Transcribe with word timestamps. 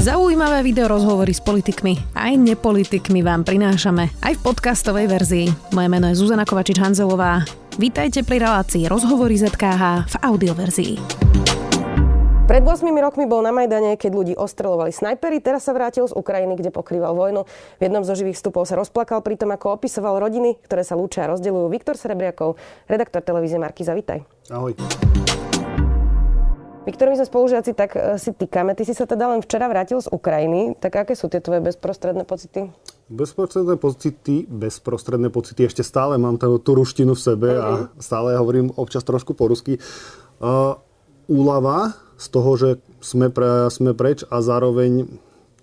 Zaujímavé 0.00 0.64
video 0.64 0.88
rozhovory 0.88 1.36
s 1.36 1.44
politikmi 1.44 1.92
aj 2.16 2.32
nepolitikmi 2.40 3.20
vám 3.20 3.44
prinášame 3.44 4.08
aj 4.24 4.32
v 4.32 4.40
podcastovej 4.48 5.04
verzii. 5.12 5.46
Moje 5.76 5.88
meno 5.92 6.08
je 6.08 6.16
Zuzana 6.16 6.48
Kovačič-Hanzelová. 6.48 7.44
Vítajte 7.76 8.24
pri 8.24 8.40
relácii 8.40 8.88
Rozhovory 8.88 9.36
ZKH 9.36 10.08
v 10.08 10.14
audioverzii. 10.24 10.92
Pred 12.48 12.64
8 12.64 12.88
rokmi 12.96 13.28
bol 13.28 13.44
na 13.44 13.52
Majdane, 13.52 14.00
keď 14.00 14.12
ľudí 14.16 14.34
ostrelovali 14.40 14.88
snajpery, 14.88 15.44
teraz 15.44 15.68
sa 15.68 15.76
vrátil 15.76 16.08
z 16.08 16.16
Ukrajiny, 16.16 16.56
kde 16.56 16.72
pokrýval 16.72 17.12
vojnu. 17.12 17.44
V 17.76 17.80
jednom 17.84 18.00
zo 18.00 18.16
živých 18.16 18.40
vstupov 18.40 18.64
sa 18.64 18.80
rozplakal 18.80 19.20
pri 19.20 19.36
tom, 19.36 19.52
ako 19.52 19.76
opisoval 19.76 20.16
rodiny, 20.16 20.56
ktoré 20.64 20.80
sa 20.80 20.96
lúčia 20.96 21.28
a 21.28 21.36
rozdeľujú. 21.36 21.68
Viktor 21.68 22.00
Srebriakov, 22.00 22.56
redaktor 22.88 23.20
televízie 23.20 23.60
Markiza, 23.60 23.92
vitaj. 23.92 24.24
Ahoj. 24.48 24.72
My 26.80 26.96
sme 26.96 27.28
spolužiaci, 27.28 27.76
tak 27.76 27.92
e, 27.92 28.16
si 28.16 28.32
týkame. 28.32 28.72
Ty 28.72 28.88
si 28.88 28.96
sa 28.96 29.04
teda 29.04 29.36
len 29.36 29.44
včera 29.44 29.68
vrátil 29.68 30.00
z 30.00 30.08
Ukrajiny. 30.08 30.80
Tak 30.80 31.04
aké 31.04 31.12
sú 31.12 31.28
tie 31.28 31.44
tvoje 31.44 31.60
bezprostredné 31.60 32.24
pocity? 32.24 32.72
Bezprostredné 33.12 33.76
pocity, 33.76 34.48
bezprostredné 34.48 35.28
pocity, 35.28 35.68
ešte 35.68 35.84
stále 35.84 36.16
mám 36.16 36.40
tú, 36.40 36.56
tú 36.56 36.72
ruštinu 36.72 37.12
v 37.12 37.20
sebe 37.20 37.50
uh-huh. 37.52 37.60
a 37.60 37.68
mhm. 37.68 37.86
stále 38.00 38.28
hovorím 38.40 38.72
občas 38.80 39.04
trošku 39.04 39.36
po 39.36 39.52
rusky. 39.52 39.76
Uh, 40.40 40.80
úlava 41.28 41.92
z 42.16 42.26
toho, 42.32 42.50
že 42.56 42.68
sme, 43.04 43.28
pre, 43.28 43.68
sme 43.68 43.92
preč 43.92 44.24
a 44.32 44.40
zároveň 44.40 45.04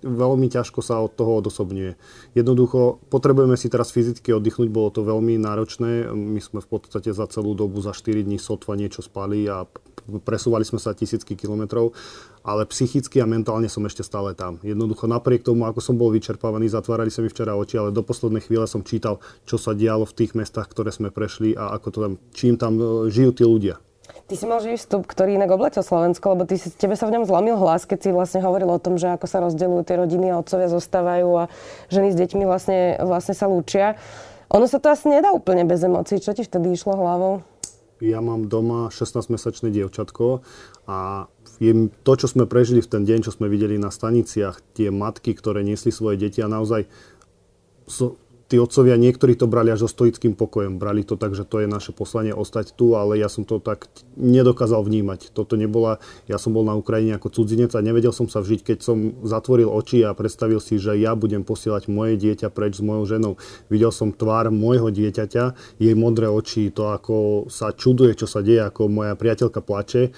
veľmi 0.06 0.48
ťažko 0.54 0.86
sa 0.86 1.02
od 1.02 1.18
toho 1.18 1.42
odosobňuje. 1.42 1.98
Jednoducho, 2.38 3.02
potrebujeme 3.10 3.58
si 3.58 3.66
teraz 3.66 3.90
fyzicky 3.90 4.30
oddychnúť, 4.30 4.70
bolo 4.70 4.94
to 4.94 5.02
veľmi 5.02 5.42
náročné. 5.42 6.14
My 6.14 6.38
sme 6.38 6.62
v 6.62 6.70
podstate 6.70 7.10
za 7.10 7.26
celú 7.26 7.58
dobu, 7.58 7.82
za 7.82 7.98
4 7.98 8.22
dní 8.22 8.38
sotva 8.38 8.78
niečo 8.78 9.02
spali 9.02 9.50
a 9.50 9.66
presúvali 10.24 10.64
sme 10.64 10.80
sa 10.80 10.96
tisícky 10.96 11.36
kilometrov, 11.36 11.92
ale 12.42 12.64
psychicky 12.70 13.20
a 13.20 13.28
mentálne 13.28 13.68
som 13.68 13.84
ešte 13.84 14.02
stále 14.08 14.32
tam. 14.34 14.58
Jednoducho 14.64 15.06
napriek 15.06 15.44
tomu, 15.44 15.68
ako 15.68 15.84
som 15.84 16.00
bol 16.00 16.10
vyčerpávaný, 16.16 16.72
zatvárali 16.72 17.12
sa 17.12 17.20
mi 17.20 17.30
včera 17.30 17.60
oči, 17.60 17.76
ale 17.78 17.92
do 17.92 18.02
poslednej 18.02 18.44
chvíle 18.44 18.66
som 18.66 18.82
čítal, 18.82 19.20
čo 19.44 19.60
sa 19.60 19.76
dialo 19.76 20.08
v 20.08 20.16
tých 20.16 20.32
mestách, 20.34 20.72
ktoré 20.72 20.90
sme 20.96 21.12
prešli 21.12 21.54
a 21.60 21.76
ako 21.76 21.88
to 21.92 21.98
tam, 22.00 22.14
čím 22.32 22.56
tam 22.56 22.74
e, 22.80 23.12
žijú 23.12 23.32
tí 23.36 23.44
ľudia. 23.44 23.76
Ty 24.28 24.36
si 24.36 24.44
mal 24.44 24.60
živý 24.60 24.76
vstup, 24.76 25.08
ktorý 25.08 25.40
inak 25.40 25.56
obletel 25.56 25.84
Slovensko, 25.84 26.36
lebo 26.36 26.44
ty 26.44 26.60
tebe 26.60 27.00
sa 27.00 27.08
v 27.08 27.16
ňom 27.16 27.24
zlomil 27.28 27.56
hlas, 27.56 27.88
keď 27.88 28.00
si 28.00 28.10
vlastne 28.12 28.44
hovoril 28.44 28.68
o 28.68 28.80
tom, 28.80 29.00
že 29.00 29.08
ako 29.08 29.24
sa 29.28 29.40
rozdeľujú 29.44 29.84
tie 29.88 29.96
rodiny 30.00 30.32
a 30.32 30.40
otcovia 30.40 30.68
zostávajú 30.68 31.30
a 31.36 31.44
ženy 31.88 32.12
s 32.12 32.20
deťmi 32.20 32.44
vlastne, 32.44 33.00
vlastne 33.04 33.36
sa 33.36 33.48
lúčia. 33.48 33.96
Ono 34.52 34.64
sa 34.64 34.80
to 34.80 34.88
asi 34.88 35.12
nedá 35.12 35.32
úplne 35.36 35.68
bez 35.68 35.84
emócií. 35.84 36.24
Čo 36.24 36.32
ti 36.32 36.48
vtedy 36.48 36.72
išlo 36.72 36.96
hlavou? 36.96 37.44
Ja 38.02 38.20
mám 38.22 38.46
doma 38.46 38.94
16-mesačné 38.94 39.74
dievčatko 39.74 40.46
a 40.86 41.28
to, 42.06 42.12
čo 42.14 42.28
sme 42.30 42.46
prežili 42.46 42.86
v 42.86 42.92
ten 42.92 43.04
deň, 43.04 43.26
čo 43.26 43.34
sme 43.34 43.50
videli 43.50 43.82
na 43.82 43.90
staniciach, 43.90 44.62
tie 44.78 44.94
matky, 44.94 45.34
ktoré 45.34 45.66
niesli 45.66 45.90
svoje 45.90 46.22
deti 46.22 46.46
a 46.46 46.52
naozaj 46.52 46.86
so, 47.90 48.20
tí 48.48 48.56
otcovia, 48.56 48.96
niektorí 48.96 49.36
to 49.36 49.46
brali 49.46 49.76
až 49.76 49.86
so 49.86 49.90
stoickým 49.92 50.32
pokojom. 50.34 50.80
Brali 50.80 51.04
to 51.04 51.20
tak, 51.20 51.36
že 51.36 51.44
to 51.44 51.60
je 51.64 51.68
naše 51.68 51.92
poslanie 51.92 52.32
ostať 52.32 52.74
tu, 52.80 52.96
ale 52.96 53.20
ja 53.20 53.28
som 53.28 53.44
to 53.44 53.60
tak 53.60 53.92
nedokázal 54.16 54.82
vnímať. 54.88 55.36
Toto 55.36 55.60
nebola, 55.60 56.00
ja 56.32 56.40
som 56.40 56.56
bol 56.56 56.64
na 56.64 56.74
Ukrajine 56.74 57.20
ako 57.20 57.28
cudzinec 57.28 57.76
a 57.76 57.84
nevedel 57.84 58.16
som 58.16 58.32
sa 58.32 58.40
vžiť, 58.40 58.64
keď 58.64 58.78
som 58.80 59.20
zatvoril 59.28 59.68
oči 59.68 60.08
a 60.08 60.16
predstavil 60.16 60.64
si, 60.64 60.80
že 60.80 60.96
ja 60.96 61.14
budem 61.14 61.44
posielať 61.44 61.92
moje 61.92 62.16
dieťa 62.16 62.48
preč 62.50 62.80
s 62.80 62.84
mojou 62.84 63.06
ženou. 63.06 63.34
Videl 63.68 63.92
som 63.92 64.16
tvár 64.16 64.48
môjho 64.48 64.90
dieťaťa, 64.90 65.44
jej 65.84 65.94
modré 65.94 66.32
oči, 66.32 66.72
to 66.72 66.88
ako 66.88 67.48
sa 67.52 67.76
čuduje, 67.76 68.16
čo 68.16 68.32
sa 68.32 68.40
deje, 68.40 68.64
ako 68.64 68.88
moja 68.88 69.14
priateľka 69.20 69.60
plače 69.60 70.16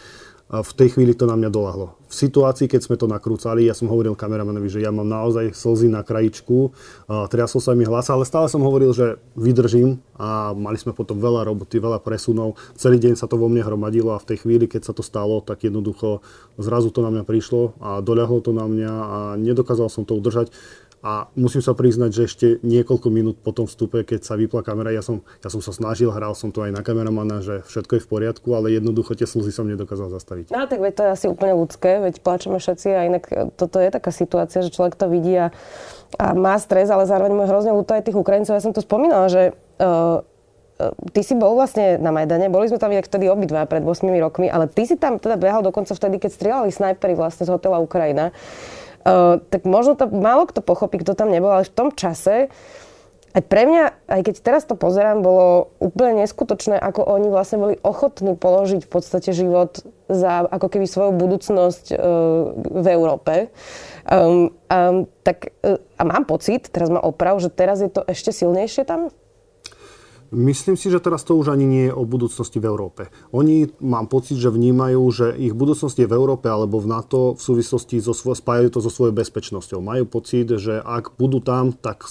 a 0.50 0.66
v 0.66 0.72
tej 0.74 0.98
chvíli 0.98 1.14
to 1.14 1.30
na 1.30 1.38
mňa 1.38 1.54
dolahlo. 1.54 1.94
V 2.10 2.26
situácii, 2.26 2.66
keď 2.66 2.82
sme 2.82 2.98
to 2.98 3.06
nakrúcali, 3.06 3.70
ja 3.70 3.78
som 3.78 3.86
hovoril 3.86 4.18
kameramanovi, 4.18 4.66
že 4.66 4.82
ja 4.82 4.90
mám 4.90 5.06
naozaj 5.06 5.54
slzy 5.54 5.94
na 5.94 6.02
krajičku, 6.02 6.74
triasol 7.06 7.62
sa 7.62 7.78
mi 7.78 7.86
hlas, 7.86 8.10
ale 8.10 8.26
stále 8.26 8.50
som 8.50 8.66
hovoril, 8.66 8.90
že 8.90 9.22
vydržím 9.38 10.02
a 10.18 10.58
mali 10.58 10.82
sme 10.82 10.98
potom 10.98 11.22
veľa 11.22 11.46
roboty, 11.46 11.78
veľa 11.78 12.02
presunov. 12.02 12.58
Celý 12.74 12.98
deň 12.98 13.14
sa 13.14 13.30
to 13.30 13.38
vo 13.38 13.46
mne 13.46 13.62
hromadilo 13.62 14.18
a 14.18 14.22
v 14.22 14.34
tej 14.34 14.42
chvíli, 14.42 14.66
keď 14.66 14.90
sa 14.90 14.94
to 14.98 15.06
stalo, 15.06 15.38
tak 15.46 15.62
jednoducho 15.62 16.26
zrazu 16.58 16.90
to 16.90 17.06
na 17.06 17.14
mňa 17.14 17.24
prišlo 17.30 17.78
a 17.78 18.02
doľahlo 18.02 18.42
to 18.42 18.50
na 18.50 18.66
mňa 18.66 18.92
a 18.92 19.18
nedokázal 19.38 19.86
som 19.94 20.02
to 20.02 20.18
udržať. 20.18 20.50
A 21.00 21.32
musím 21.32 21.64
sa 21.64 21.72
priznať, 21.72 22.12
že 22.12 22.22
ešte 22.28 22.48
niekoľko 22.60 23.08
minút 23.08 23.40
po 23.40 23.56
tom 23.56 23.72
vstupe, 23.72 24.04
keď 24.04 24.20
sa 24.20 24.36
vypla 24.36 24.60
kamera, 24.68 24.92
ja 24.92 25.00
som, 25.00 25.24
ja 25.40 25.48
som 25.48 25.64
sa 25.64 25.72
snažil, 25.72 26.12
hral 26.12 26.36
som 26.36 26.52
to 26.52 26.60
aj 26.60 26.76
na 26.76 26.84
kameramana, 26.84 27.40
že 27.40 27.64
všetko 27.72 27.96
je 27.96 28.04
v 28.04 28.10
poriadku, 28.12 28.48
ale 28.52 28.76
jednoducho 28.76 29.16
tie 29.16 29.24
slzy 29.24 29.56
som 29.56 29.64
nedokázal 29.64 30.12
zastaviť. 30.12 30.52
No 30.52 30.68
tak 30.68 30.84
veď 30.84 30.94
to 31.00 31.02
je 31.08 31.12
asi 31.16 31.26
úplne 31.32 31.56
ľudské, 31.56 32.04
veď 32.04 32.20
plačeme 32.20 32.60
všetci 32.60 32.88
a 32.92 33.08
inak 33.08 33.24
toto 33.56 33.80
je 33.80 33.90
taká 33.96 34.12
situácia, 34.12 34.60
že 34.60 34.76
človek 34.76 35.00
to 35.00 35.08
vidí 35.08 35.40
a, 35.40 35.56
a 36.20 36.36
má 36.36 36.60
stres, 36.60 36.92
ale 36.92 37.08
zároveň 37.08 37.32
mu 37.32 37.42
je 37.48 37.52
hrozne 37.52 37.72
ľúto 37.72 37.96
aj 37.96 38.04
tých 38.04 38.20
Ukrajincov. 38.20 38.60
Ja 38.60 38.66
som 38.68 38.76
to 38.76 38.84
spomínala, 38.84 39.32
že 39.32 39.56
uh, 39.80 40.20
ty 41.12 41.22
si 41.24 41.36
bol 41.36 41.56
vlastne 41.60 42.00
na 42.00 42.12
Majdane, 42.12 42.48
boli 42.48 42.72
sme 42.72 42.80
tam 42.80 42.92
vtedy 42.92 43.28
obidva 43.28 43.68
pred 43.68 43.84
8 43.84 44.04
rokmi, 44.20 44.48
ale 44.48 44.72
ty 44.72 44.88
si 44.88 44.96
tam 44.96 45.20
teda 45.20 45.36
behal 45.36 45.60
dokonca 45.60 45.92
vtedy, 45.92 46.20
keď 46.20 46.32
strieľali 46.32 46.72
snajpery 46.72 47.20
vlastne 47.20 47.44
z 47.44 47.52
hotela 47.52 47.84
Ukrajina. 47.84 48.32
Uh, 49.10 49.42
tak 49.50 49.66
možno 49.66 49.98
to 49.98 50.06
málo 50.06 50.46
kto 50.46 50.62
pochopí, 50.62 51.02
kto 51.02 51.18
tam 51.18 51.34
nebol, 51.34 51.50
ale 51.50 51.66
v 51.66 51.74
tom 51.74 51.90
čase 51.90 52.54
aj 53.30 53.46
pre 53.46 53.70
mňa, 53.70 54.10
aj 54.10 54.22
keď 54.26 54.36
teraz 54.42 54.64
to 54.66 54.74
pozerám, 54.74 55.22
bolo 55.22 55.70
úplne 55.78 56.26
neskutočné, 56.26 56.82
ako 56.82 57.06
oni 57.06 57.30
vlastne 57.30 57.62
boli 57.62 57.76
ochotní 57.86 58.34
položiť 58.34 58.82
v 58.86 58.90
podstate 58.90 59.30
život 59.38 59.86
za 60.10 60.50
ako 60.50 60.68
keby 60.68 60.90
svoju 60.90 61.14
budúcnosť 61.14 61.86
uh, 61.94 62.00
v 62.58 62.86
Európe. 62.90 63.54
Um, 64.10 64.50
um, 64.74 65.06
tak, 65.22 65.54
uh, 65.62 65.78
a 65.78 66.04
mám 66.10 66.26
pocit, 66.26 66.74
teraz 66.74 66.90
ma 66.90 66.98
oprav, 66.98 67.38
že 67.38 67.54
teraz 67.54 67.86
je 67.86 67.94
to 67.94 68.02
ešte 68.10 68.34
silnejšie 68.34 68.82
tam? 68.90 69.14
Myslím 70.30 70.78
si, 70.78 70.94
že 70.94 71.02
teraz 71.02 71.26
to 71.26 71.34
už 71.34 71.50
ani 71.50 71.66
nie 71.66 71.84
je 71.90 71.94
o 71.98 72.06
budúcnosti 72.06 72.62
v 72.62 72.70
Európe. 72.70 73.10
Oni, 73.34 73.66
mám 73.82 74.06
pocit, 74.06 74.38
že 74.38 74.54
vnímajú, 74.54 75.02
že 75.10 75.28
ich 75.34 75.58
budúcnosť 75.58 76.06
je 76.06 76.10
v 76.10 76.14
Európe 76.14 76.46
alebo 76.46 76.78
v 76.78 76.86
NATO 76.86 77.34
v 77.34 77.42
súvislosti 77.42 77.98
so 77.98 78.14
svoj, 78.14 78.38
spájajú 78.38 78.78
to 78.78 78.80
so 78.86 78.94
svojou 78.94 79.18
bezpečnosťou. 79.18 79.82
Majú 79.82 80.06
pocit, 80.06 80.54
že 80.62 80.86
ak 80.86 81.18
budú 81.18 81.42
tam, 81.42 81.74
tak 81.74 82.06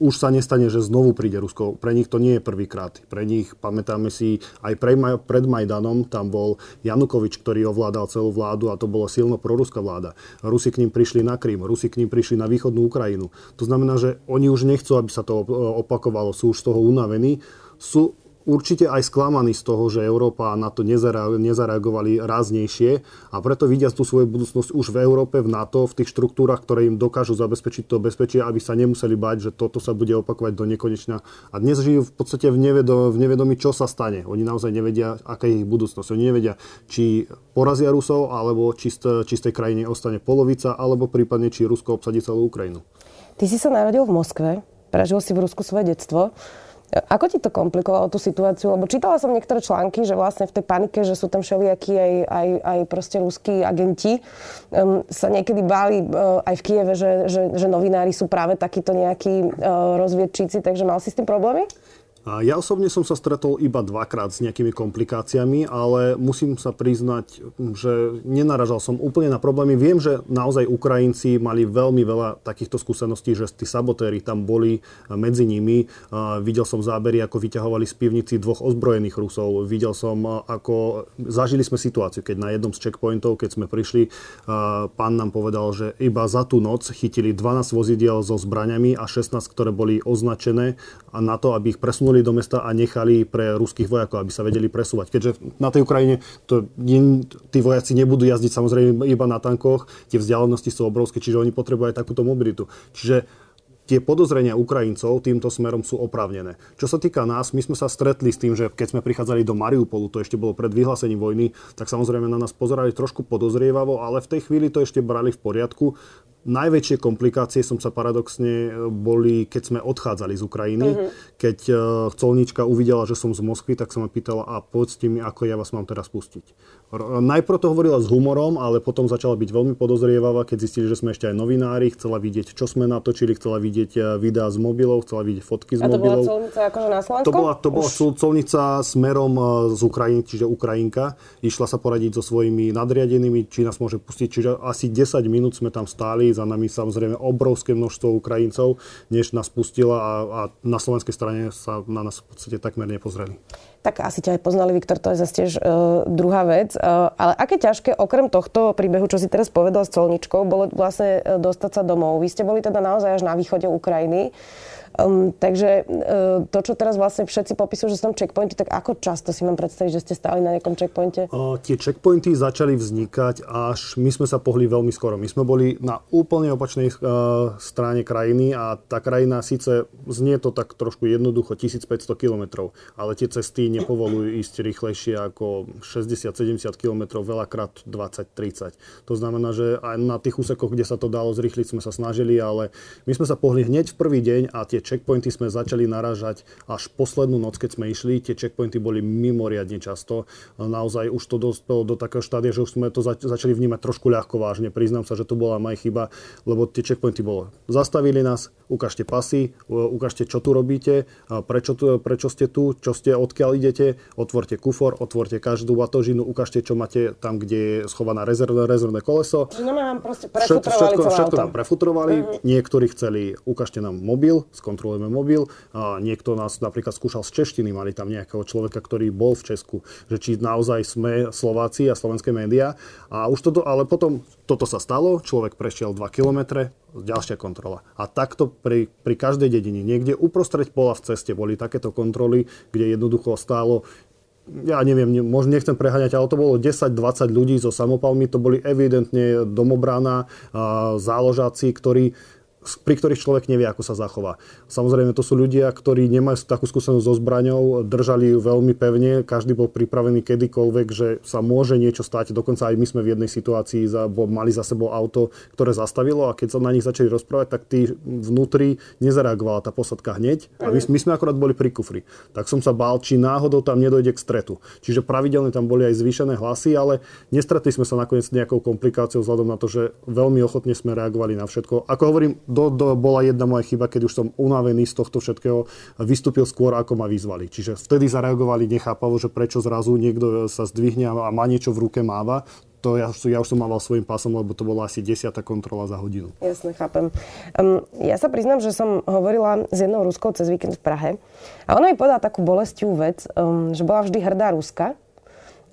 už 0.00 0.14
sa 0.16 0.32
nestane, 0.32 0.72
že 0.72 0.80
znovu 0.80 1.12
príde 1.12 1.36
Rusko. 1.36 1.76
Pre 1.76 1.92
nich 1.92 2.08
to 2.08 2.16
nie 2.16 2.40
je 2.40 2.42
prvýkrát. 2.42 2.96
Pre 3.12 3.28
nich, 3.28 3.52
pamätáme 3.52 4.08
si, 4.08 4.40
aj 4.64 4.80
pre, 4.80 4.96
pred 5.20 5.44
Majdanom 5.44 6.08
tam 6.08 6.32
bol 6.32 6.56
Janukovič, 6.80 7.44
ktorý 7.44 7.68
ovládal 7.68 8.08
celú 8.08 8.32
vládu 8.32 8.72
a 8.72 8.80
to 8.80 8.88
bola 8.88 9.12
silno 9.12 9.36
proruská 9.36 9.84
vláda. 9.84 10.16
Rusi 10.40 10.72
k 10.72 10.80
ním 10.80 10.88
prišli 10.88 11.20
na 11.20 11.36
Krym, 11.36 11.60
Rusi 11.60 11.92
k 11.92 12.00
ním 12.00 12.08
prišli 12.08 12.40
na 12.40 12.48
východnú 12.48 12.88
Ukrajinu. 12.88 13.28
To 13.60 13.68
znamená, 13.68 14.00
že 14.00 14.16
oni 14.24 14.48
už 14.48 14.64
nechcú, 14.64 14.96
aby 14.96 15.12
sa 15.12 15.20
to 15.20 15.44
opakovalo, 15.84 16.32
sú 16.32 16.56
už 16.56 16.64
z 16.64 16.72
toho 16.72 16.80
unavení 16.80 17.44
sú 17.80 18.20
určite 18.48 18.88
aj 18.88 19.06
sklamaní 19.06 19.52
z 19.52 19.62
toho, 19.62 19.86
že 19.92 20.02
Európa 20.02 20.56
na 20.56 20.72
to 20.72 20.80
nezareagovali 20.82 22.18
ráznejšie 22.18 22.90
a 23.30 23.36
preto 23.38 23.68
vidia 23.68 23.92
tú 23.92 24.02
svoju 24.02 24.26
budúcnosť 24.26 24.72
už 24.72 24.86
v 24.90 24.98
Európe, 25.04 25.44
v 25.44 25.48
NATO, 25.52 25.84
v 25.84 26.02
tých 26.02 26.10
štruktúrach, 26.10 26.64
ktoré 26.64 26.88
im 26.88 26.96
dokážu 26.96 27.36
zabezpečiť 27.36 27.84
to 27.86 28.00
bezpečie, 28.00 28.40
aby 28.40 28.58
sa 28.58 28.74
nemuseli 28.74 29.14
báť, 29.14 29.36
že 29.48 29.50
toto 29.52 29.78
sa 29.78 29.92
bude 29.92 30.16
opakovať 30.18 30.52
do 30.56 30.64
nekonečna. 30.66 31.20
A 31.52 31.56
dnes 31.60 31.78
žijú 31.84 32.08
v 32.08 32.12
podstate 32.12 32.48
v, 32.48 32.58
nevedo, 32.58 33.12
v 33.12 33.20
nevedomí, 33.20 33.54
čo 33.60 33.70
sa 33.76 33.84
stane. 33.84 34.24
Oni 34.24 34.42
naozaj 34.42 34.72
nevedia, 34.72 35.20
aká 35.22 35.46
je 35.46 35.62
ich 35.62 35.68
budúcnosť. 35.68 36.08
Oni 36.16 36.32
nevedia, 36.32 36.56
či 36.88 37.28
porazia 37.52 37.92
Rusov, 37.92 38.32
alebo 38.32 38.72
či 38.72 38.88
z, 38.90 39.24
tej 39.24 39.52
krajiny 39.52 39.84
ostane 39.84 40.18
polovica, 40.18 40.74
alebo 40.74 41.06
prípadne, 41.06 41.52
či 41.52 41.68
Rusko 41.68 42.00
obsadí 42.00 42.24
celú 42.24 42.48
Ukrajinu. 42.48 42.82
Ty 43.36 43.44
si 43.48 43.56
sa 43.56 43.72
narodil 43.72 44.04
v 44.04 44.12
Moskve, 44.12 44.50
prežil 44.92 45.20
si 45.24 45.32
v 45.32 45.44
Rusku 45.44 45.64
svoje 45.64 45.96
detstvo. 45.96 46.36
Ako 46.90 47.30
ti 47.30 47.38
to 47.38 47.54
komplikovalo 47.54 48.10
tú 48.10 48.18
situáciu? 48.18 48.74
Lebo 48.74 48.90
čítala 48.90 49.22
som 49.22 49.30
niektoré 49.30 49.62
články, 49.62 50.02
že 50.02 50.18
vlastne 50.18 50.50
v 50.50 50.58
tej 50.58 50.64
panike, 50.66 51.00
že 51.06 51.14
sú 51.14 51.30
tam 51.30 51.46
všelijakí 51.46 51.94
aj, 51.94 52.12
aj, 52.26 52.48
aj 52.66 52.78
proste 52.90 53.16
ruskí 53.22 53.62
agenti, 53.62 54.18
um, 54.74 55.06
sa 55.06 55.30
niekedy 55.30 55.62
báli 55.62 56.02
uh, 56.02 56.42
aj 56.42 56.54
v 56.58 56.62
Kieve, 56.66 56.94
že, 56.98 57.30
že, 57.30 57.42
že 57.54 57.66
novinári 57.70 58.10
sú 58.10 58.26
práve 58.26 58.58
takíto 58.58 58.90
nejakí 58.90 59.54
uh, 59.54 60.02
rozviedčíci, 60.02 60.58
takže 60.58 60.82
mal 60.82 60.98
si 60.98 61.14
s 61.14 61.18
tým 61.18 61.30
problémy? 61.30 61.70
Ja 62.20 62.60
osobne 62.60 62.92
som 62.92 63.00
sa 63.00 63.16
stretol 63.16 63.56
iba 63.64 63.80
dvakrát 63.80 64.28
s 64.28 64.44
nejakými 64.44 64.76
komplikáciami, 64.76 65.64
ale 65.64 66.20
musím 66.20 66.60
sa 66.60 66.68
priznať, 66.68 67.40
že 67.72 68.20
nenaražal 68.28 68.76
som 68.76 69.00
úplne 69.00 69.32
na 69.32 69.40
problémy. 69.40 69.72
Viem, 69.72 70.04
že 70.04 70.20
naozaj 70.28 70.68
Ukrajinci 70.68 71.40
mali 71.40 71.64
veľmi 71.64 72.04
veľa 72.04 72.44
takýchto 72.44 72.76
skúseností, 72.76 73.32
že 73.32 73.48
tí 73.48 73.64
sabotéri 73.64 74.20
tam 74.20 74.44
boli 74.44 74.84
medzi 75.08 75.48
nimi. 75.48 75.88
Videl 76.44 76.68
som 76.68 76.84
zábery, 76.84 77.24
ako 77.24 77.40
vyťahovali 77.40 77.88
z 77.88 77.94
pivnici 77.96 78.34
dvoch 78.36 78.60
ozbrojených 78.60 79.16
Rusov. 79.16 79.64
Videl 79.64 79.96
som, 79.96 80.44
ako 80.44 81.08
zažili 81.24 81.64
sme 81.64 81.80
situáciu, 81.80 82.20
keď 82.20 82.36
na 82.36 82.52
jednom 82.52 82.76
z 82.76 82.84
checkpointov, 82.84 83.40
keď 83.40 83.56
sme 83.56 83.64
prišli, 83.64 84.12
pán 84.92 85.16
nám 85.16 85.32
povedal, 85.32 85.72
že 85.72 85.96
iba 85.96 86.28
za 86.28 86.44
tú 86.44 86.60
noc 86.60 86.84
chytili 86.92 87.32
12 87.32 87.72
vozidiel 87.72 88.20
so 88.20 88.36
zbraňami 88.36 88.92
a 88.92 89.08
16, 89.08 89.40
ktoré 89.48 89.72
boli 89.72 90.04
označené 90.04 90.76
na 91.16 91.40
to, 91.40 91.56
aby 91.56 91.72
ich 91.72 91.80
presunuli 91.80 92.09
vsunuli 92.10 92.26
do 92.26 92.34
mesta 92.34 92.66
a 92.66 92.74
nechali 92.74 93.22
pre 93.22 93.54
ruských 93.54 93.86
vojakov, 93.86 94.26
aby 94.26 94.34
sa 94.34 94.42
vedeli 94.42 94.66
presúvať. 94.66 95.14
Keďže 95.14 95.30
na 95.62 95.70
tej 95.70 95.86
Ukrajine 95.86 96.18
to, 96.50 96.66
tí 97.54 97.62
vojaci 97.62 97.94
nebudú 97.94 98.26
jazdiť 98.26 98.50
samozrejme 98.50 99.06
iba 99.06 99.26
na 99.30 99.38
tankoch, 99.38 99.86
tie 100.10 100.18
vzdialenosti 100.18 100.74
sú 100.74 100.90
obrovské, 100.90 101.22
čiže 101.22 101.38
oni 101.38 101.54
potrebujú 101.54 101.94
aj 101.94 102.02
takúto 102.02 102.26
mobilitu. 102.26 102.66
Čiže 102.98 103.30
tie 103.86 104.02
podozrenia 104.02 104.58
Ukrajincov 104.58 105.22
týmto 105.22 105.50
smerom 105.50 105.86
sú 105.86 106.02
oprávnené. 106.02 106.58
Čo 106.78 106.90
sa 106.90 106.98
týka 106.98 107.22
nás, 107.26 107.54
my 107.54 107.62
sme 107.62 107.78
sa 107.78 107.86
stretli 107.86 108.34
s 108.34 108.38
tým, 108.42 108.58
že 108.58 108.70
keď 108.70 108.94
sme 108.98 109.00
prichádzali 109.06 109.46
do 109.46 109.54
Mariupolu, 109.54 110.10
to 110.10 110.18
ešte 110.22 110.34
bolo 110.34 110.54
pred 110.54 110.74
vyhlásením 110.74 111.18
vojny, 111.18 111.46
tak 111.78 111.86
samozrejme 111.86 112.26
na 112.26 112.38
nás 112.42 112.50
pozerali 112.50 112.90
trošku 112.90 113.22
podozrievavo, 113.22 114.02
ale 114.02 114.18
v 114.18 114.30
tej 114.34 114.50
chvíli 114.50 114.66
to 114.70 114.82
ešte 114.82 114.98
brali 114.98 115.30
v 115.34 115.38
poriadku. 115.38 115.94
Najväčšie 116.40 116.96
komplikácie 116.96 117.60
som 117.60 117.76
sa 117.76 117.92
paradoxne 117.92 118.48
e, 118.48 118.70
boli, 118.88 119.44
keď 119.44 119.62
sme 119.62 119.80
odchádzali 119.84 120.32
z 120.32 120.42
Ukrajiny. 120.42 120.88
Mm-hmm. 120.88 121.08
Keď 121.36 121.58
uh, 121.68 121.78
colníčka 122.16 122.64
uvidela, 122.64 123.04
že 123.04 123.16
som 123.16 123.32
z 123.32 123.44
Moskvy, 123.44 123.76
tak 123.76 123.92
sa 123.92 124.00
ma 124.00 124.08
pýtala, 124.08 124.44
a 124.44 124.64
povedzte 124.64 125.08
mi, 125.08 125.20
ako 125.20 125.48
ja 125.48 125.56
vás 125.56 125.72
mám 125.76 125.84
teraz 125.84 126.08
pustiť. 126.08 126.44
Najprv 126.98 127.62
to 127.62 127.70
hovorila 127.70 128.02
s 128.02 128.10
humorom, 128.10 128.58
ale 128.58 128.82
potom 128.82 129.06
začala 129.06 129.38
byť 129.38 129.46
veľmi 129.54 129.74
podozrievavá, 129.78 130.42
keď 130.42 130.66
zistili, 130.66 130.90
že 130.90 130.98
sme 130.98 131.14
ešte 131.14 131.30
aj 131.30 131.38
novinári, 131.38 131.94
chcela 131.94 132.18
vidieť, 132.18 132.50
čo 132.50 132.66
sme 132.66 132.90
natočili, 132.90 133.38
chcela 133.38 133.62
vidieť 133.62 133.90
eh, 133.94 134.02
videá 134.18 134.50
z 134.50 134.58
mobilov, 134.58 135.06
chcela 135.06 135.22
vidieť 135.22 135.44
fotky 135.46 135.78
z 135.78 135.86
mobilov. 135.86 135.94
A 135.94 136.02
to 136.02 136.02
bola 136.02 136.34
colnica 136.34 136.60
akože 136.66 136.88
na 136.90 137.00
Slovensku? 137.06 137.26
To 137.30 137.32
bola, 137.32 137.52
to 137.54 137.68
bola 137.70 137.90
colnica 137.94 138.62
smerom 138.82 139.32
eh, 139.38 139.46
z 139.78 139.80
Ukrajiny, 139.86 140.22
čiže 140.26 140.44
Ukrajinka. 140.50 141.14
Išla 141.46 141.70
sa 141.70 141.78
poradiť 141.78 142.18
so 142.18 142.22
svojimi 142.26 142.74
nadriadenými, 142.74 143.46
či 143.46 143.62
nás 143.62 143.78
môže 143.78 144.02
pustiť. 144.02 144.26
Čiže 144.26 144.50
asi 144.58 144.90
10 144.90 145.22
minút 145.30 145.54
sme 145.54 145.70
tam 145.70 145.86
stáli, 145.86 146.34
za 146.34 146.42
nami 146.42 146.66
samozrejme 146.66 147.14
obrovské 147.14 147.70
množstvo 147.70 148.18
Ukrajincov, 148.18 148.82
než 149.14 149.30
nás 149.30 149.46
pustila 149.46 149.94
a, 149.94 150.12
a 150.26 150.40
na 150.66 150.82
slovenskej 150.82 151.14
strane 151.14 151.42
sa 151.54 151.86
na 151.86 152.02
nás 152.02 152.18
v 152.18 152.34
podstate 152.34 152.58
takmer 152.58 152.90
nepozreli. 152.90 153.38
Tak 153.80 154.04
asi 154.04 154.20
ťa 154.20 154.36
aj 154.36 154.44
poznali, 154.44 154.76
Viktor, 154.76 155.00
to 155.00 155.16
je 155.16 155.24
zase 155.24 155.32
tiež 155.40 155.50
uh, 155.56 156.04
druhá 156.04 156.44
vec. 156.44 156.76
Uh, 156.76 157.08
ale 157.16 157.32
aké 157.40 157.56
ťažké, 157.56 157.96
okrem 157.96 158.28
tohto 158.28 158.76
príbehu, 158.76 159.08
čo 159.08 159.16
si 159.16 159.24
teraz 159.24 159.48
povedal 159.48 159.88
s 159.88 159.94
colničkou, 159.96 160.44
bolo 160.44 160.68
vlastne 160.68 161.24
dostať 161.40 161.80
sa 161.80 161.82
domov. 161.82 162.20
Vy 162.20 162.28
ste 162.28 162.44
boli 162.44 162.60
teda 162.60 162.76
naozaj 162.84 163.16
až 163.16 163.22
na 163.24 163.32
východe 163.32 163.64
Ukrajiny. 163.64 164.36
Um, 164.98 165.30
takže 165.30 165.86
uh, 165.86 166.42
to, 166.50 166.58
čo 166.66 166.74
teraz 166.74 166.98
vlastne 166.98 167.22
všetci 167.22 167.54
popisujú, 167.54 167.94
že 167.94 168.02
sú 168.02 168.10
tam 168.10 168.16
checkpointy, 168.18 168.58
tak 168.58 168.74
ako 168.74 168.98
často 168.98 169.30
si 169.30 169.46
mám 169.46 169.54
predstaviť, 169.54 169.94
že 169.94 170.02
ste 170.02 170.14
stáli 170.18 170.42
na 170.42 170.58
nejakom 170.58 170.74
checkpointe? 170.74 171.30
Uh, 171.30 171.54
tie 171.62 171.78
checkpointy 171.78 172.34
začali 172.34 172.74
vznikať 172.74 173.46
až 173.46 173.94
my 173.94 174.10
sme 174.10 174.26
sa 174.26 174.42
pohli 174.42 174.66
veľmi 174.66 174.90
skoro. 174.90 175.14
My 175.14 175.30
sme 175.30 175.46
boli 175.46 175.78
na 175.78 176.02
úplne 176.10 176.50
opačnej 176.50 176.90
uh, 176.90 177.54
strane 177.62 178.02
krajiny 178.02 178.50
a 178.50 178.74
tá 178.82 178.98
krajina 178.98 179.46
síce 179.46 179.86
znie 180.10 180.42
to 180.42 180.50
tak 180.50 180.74
trošku 180.74 181.06
jednoducho 181.06 181.54
1500 181.54 181.86
km, 182.18 182.74
ale 182.98 183.14
tie 183.14 183.30
cesty 183.30 183.70
nepovolujú 183.70 184.42
ísť 184.42 184.54
rýchlejšie 184.66 185.14
ako 185.30 185.70
60-70 185.86 186.66
km, 186.74 187.22
veľakrát 187.22 187.86
20-30. 187.86 188.74
To 189.06 189.14
znamená, 189.14 189.54
že 189.54 189.78
aj 189.78 189.96
na 190.02 190.18
tých 190.18 190.34
úsekoch, 190.34 190.74
kde 190.74 190.82
sa 190.82 190.98
to 190.98 191.06
dalo 191.06 191.30
zrýchliť, 191.30 191.78
sme 191.78 191.82
sa 191.84 191.94
snažili, 191.94 192.42
ale 192.42 192.74
my 193.06 193.12
sme 193.14 193.26
sa 193.28 193.38
pohli 193.38 193.62
hneď 193.62 193.94
v 193.94 193.96
prvý 193.96 194.20
deň 194.20 194.42
a 194.50 194.66
tie 194.66 194.79
tie 194.80 194.96
checkpointy 194.96 195.28
sme 195.28 195.52
začali 195.52 195.84
naražať 195.84 196.48
až 196.64 196.88
poslednú 196.96 197.36
noc, 197.36 197.60
keď 197.60 197.76
sme 197.76 197.92
išli. 197.92 198.24
Tie 198.24 198.32
checkpointy 198.32 198.80
boli 198.80 199.04
mimoriadne 199.04 199.76
často. 199.76 200.24
Naozaj 200.56 201.12
už 201.12 201.22
to 201.28 201.36
dospelo 201.36 201.84
do 201.84 202.00
takého 202.00 202.24
štádia, 202.24 202.56
že 202.56 202.64
už 202.64 202.80
sme 202.80 202.88
to 202.88 203.04
zač- 203.04 203.28
začali 203.28 203.52
vnímať 203.52 203.84
trošku 203.84 204.08
ľahko 204.08 204.40
vážne. 204.40 204.72
Priznám 204.72 205.04
sa, 205.04 205.12
že 205.12 205.28
to 205.28 205.36
bola 205.36 205.60
moja 205.60 205.76
chyba, 205.76 206.08
lebo 206.48 206.64
tie 206.64 206.80
checkpointy 206.80 207.20
bolo. 207.20 207.52
Zastavili 207.68 208.24
nás, 208.24 208.48
ukážte 208.70 209.02
pasy, 209.02 209.52
ukážte, 209.66 210.24
čo 210.24 210.38
tu 210.38 210.54
robíte, 210.54 211.10
prečo, 211.26 211.74
tu, 211.74 211.98
prečo 211.98 212.30
ste 212.30 212.46
tu, 212.46 212.78
čo 212.78 212.94
ste, 212.94 213.18
odkiaľ 213.18 213.58
idete, 213.58 213.98
otvorte 214.14 214.54
kufor, 214.54 214.94
otvorte 215.02 215.42
každú 215.42 215.74
batožinu, 215.74 216.22
ukážte, 216.22 216.62
čo 216.62 216.78
máte 216.78 217.12
tam, 217.18 217.42
kde 217.42 217.58
je 217.58 217.78
schovaná 217.90 218.22
rezervné, 218.22 218.70
rezervné 218.70 219.02
koleso. 219.02 219.50
Čiže 219.50 219.66
nám 219.66 219.98
prefutrovali 220.00 220.46
všetko, 220.46 220.70
všetko, 220.70 221.02
všetko 221.10 221.36
nám 221.36 221.52
prefutrovali. 221.52 222.14
Uh-huh. 222.22 222.38
Niektorí 222.46 222.86
chceli, 222.94 223.34
ukážte 223.42 223.82
nám 223.82 223.98
mobil, 223.98 224.46
kontrolujeme 224.62 225.10
mobil. 225.10 225.50
A 225.74 225.98
niekto 225.98 226.38
nás 226.38 226.62
napríklad 226.62 226.94
skúšal 226.94 227.26
z 227.26 227.42
češtiny, 227.42 227.74
mali 227.74 227.90
tam 227.90 228.06
nejakého 228.06 228.46
človeka, 228.46 228.78
ktorý 228.78 229.10
bol 229.10 229.34
v 229.34 229.50
Česku, 229.50 229.82
že 230.06 230.22
či 230.22 230.30
naozaj 230.38 230.80
sme 230.86 231.12
Slováci 231.34 231.90
a 231.90 231.98
slovenské 231.98 232.30
médiá. 232.30 232.78
A 233.10 233.26
už 233.26 233.40
toto, 233.42 233.66
ale 233.66 233.88
potom 233.88 234.22
toto 234.50 234.66
sa 234.66 234.82
stalo, 234.82 235.22
človek 235.22 235.54
prešiel 235.54 235.94
2 235.94 236.02
kilometre, 236.10 236.74
ďalšia 236.90 237.38
kontrola. 237.38 237.86
A 237.94 238.10
takto 238.10 238.50
pri, 238.50 238.90
pri 239.06 239.14
každej 239.14 239.46
dedine, 239.46 239.86
niekde 239.86 240.18
uprostred 240.18 240.74
pola 240.74 240.98
v 240.98 241.06
ceste 241.06 241.38
boli 241.38 241.54
takéto 241.54 241.94
kontroly, 241.94 242.50
kde 242.74 242.98
jednoducho 242.98 243.38
stálo 243.38 243.86
ja 244.50 244.82
neviem, 244.82 245.22
možno 245.22 245.54
nechcem 245.54 245.78
preháňať, 245.78 246.18
ale 246.18 246.26
to 246.26 246.34
bolo 246.34 246.58
10-20 246.58 247.30
ľudí 247.30 247.54
so 247.62 247.70
samopalmi, 247.70 248.26
to 248.26 248.42
boli 248.42 248.58
evidentne 248.58 249.46
domobrana, 249.46 250.26
záložáci, 250.98 251.70
ktorí 251.70 252.18
pri 252.60 252.94
ktorých 253.00 253.20
človek 253.20 253.48
nevie, 253.48 253.64
ako 253.64 253.80
sa 253.80 253.96
zachová. 253.96 254.36
Samozrejme, 254.68 255.16
to 255.16 255.24
sú 255.24 255.32
ľudia, 255.32 255.72
ktorí 255.72 256.12
nemajú 256.12 256.44
takú 256.44 256.68
skúsenosť 256.68 257.04
so 257.04 257.16
zbraňou, 257.16 257.88
držali 257.88 258.36
ju 258.36 258.38
veľmi 258.38 258.76
pevne, 258.76 259.24
každý 259.24 259.56
bol 259.56 259.72
pripravený 259.72 260.20
kedykoľvek, 260.20 260.86
že 260.92 261.08
sa 261.24 261.40
môže 261.40 261.80
niečo 261.80 262.04
stať. 262.04 262.36
Dokonca 262.36 262.68
aj 262.68 262.76
my 262.76 262.86
sme 262.86 263.00
v 263.00 263.16
jednej 263.16 263.30
situácii 263.32 263.88
za, 263.88 264.12
bo, 264.12 264.28
mali 264.28 264.52
za 264.52 264.60
sebou 264.60 264.92
auto, 264.92 265.32
ktoré 265.56 265.72
zastavilo 265.72 266.28
a 266.28 266.36
keď 266.36 266.48
sa 266.52 266.58
na 266.60 266.70
nich 266.76 266.84
začali 266.84 267.08
rozprávať, 267.08 267.46
tak 267.48 267.64
tí 267.64 267.88
vnútri 268.04 268.76
nezareagovala 269.00 269.64
tá 269.64 269.72
posadka 269.72 270.20
hneď 270.20 270.52
a 270.60 270.68
my, 270.68 270.78
my 270.84 270.98
sme 271.00 271.16
akorát 271.16 271.36
boli 271.40 271.56
pri 271.56 271.72
kufri. 271.72 272.04
Tak 272.36 272.44
som 272.44 272.60
sa 272.60 272.76
bál, 272.76 273.00
či 273.00 273.16
náhodou 273.16 273.64
tam 273.64 273.80
nedojde 273.80 274.12
k 274.12 274.20
stretu. 274.20 274.60
Čiže 274.84 275.00
pravidelne 275.00 275.48
tam 275.48 275.64
boli 275.64 275.88
aj 275.88 275.96
zvýšené 275.96 276.36
hlasy, 276.36 276.76
ale 276.76 277.00
nestretli 277.32 277.72
sme 277.72 277.88
sa 277.88 277.96
nakoniec 277.96 278.28
nejakou 278.28 278.60
komplikáciou 278.60 279.24
vzhľadom 279.24 279.48
na 279.48 279.56
to, 279.56 279.66
že 279.66 279.82
veľmi 280.04 280.44
ochotne 280.44 280.76
sme 280.76 280.92
reagovali 280.92 281.40
na 281.40 281.48
všetko. 281.48 281.88
Ako 281.88 282.02
hovorím, 282.12 282.36
do, 282.50 282.68
do, 282.74 282.98
bola 282.98 283.22
jedna 283.22 283.46
moja 283.46 283.62
chyba, 283.62 283.86
keď 283.86 284.10
už 284.10 284.12
som 284.12 284.26
unavený 284.34 284.84
z 284.90 284.98
tohto 284.98 285.22
všetkého, 285.22 285.70
vystúpil 286.02 286.42
skôr, 286.42 286.74
ako 286.74 286.98
ma 286.98 287.06
vyzvali. 287.06 287.46
Čiže 287.46 287.78
vtedy 287.78 288.10
zareagovali 288.10 288.66
nechápavo, 288.66 289.14
že 289.22 289.30
prečo 289.30 289.62
zrazu 289.62 289.94
niekto 289.94 290.50
sa 290.50 290.66
zdvihne 290.66 291.06
a 291.06 291.30
má 291.30 291.46
niečo 291.46 291.70
v 291.70 291.86
ruke, 291.86 292.02
máva 292.02 292.42
to 292.80 292.96
ja, 292.96 293.12
ja 293.12 293.38
už 293.38 293.52
som 293.52 293.60
mával 293.60 293.76
svojim 293.76 294.02
pásom, 294.02 294.32
lebo 294.32 294.56
to 294.56 294.64
bola 294.64 294.88
asi 294.88 295.04
desiatá 295.04 295.44
kontrola 295.44 295.84
za 295.84 296.00
hodinu. 296.00 296.32
Jasne, 296.40 296.72
chápem. 296.72 297.12
Um, 297.54 297.84
ja 298.00 298.16
sa 298.16 298.32
priznám, 298.32 298.64
že 298.64 298.72
som 298.72 299.04
hovorila 299.04 299.68
s 299.68 299.78
jednou 299.84 300.02
Ruskou 300.02 300.32
cez 300.32 300.48
víkend 300.48 300.80
v 300.80 300.82
Prahe 300.82 301.10
a 301.68 301.76
ona 301.76 301.92
mi 301.92 301.96
povedala 301.96 302.24
takú 302.24 302.40
bolestivú 302.40 302.96
vec, 302.96 303.28
um, 303.36 303.76
že 303.76 303.84
bola 303.84 304.08
vždy 304.08 304.18
hrdá 304.24 304.56
Ruska 304.56 304.96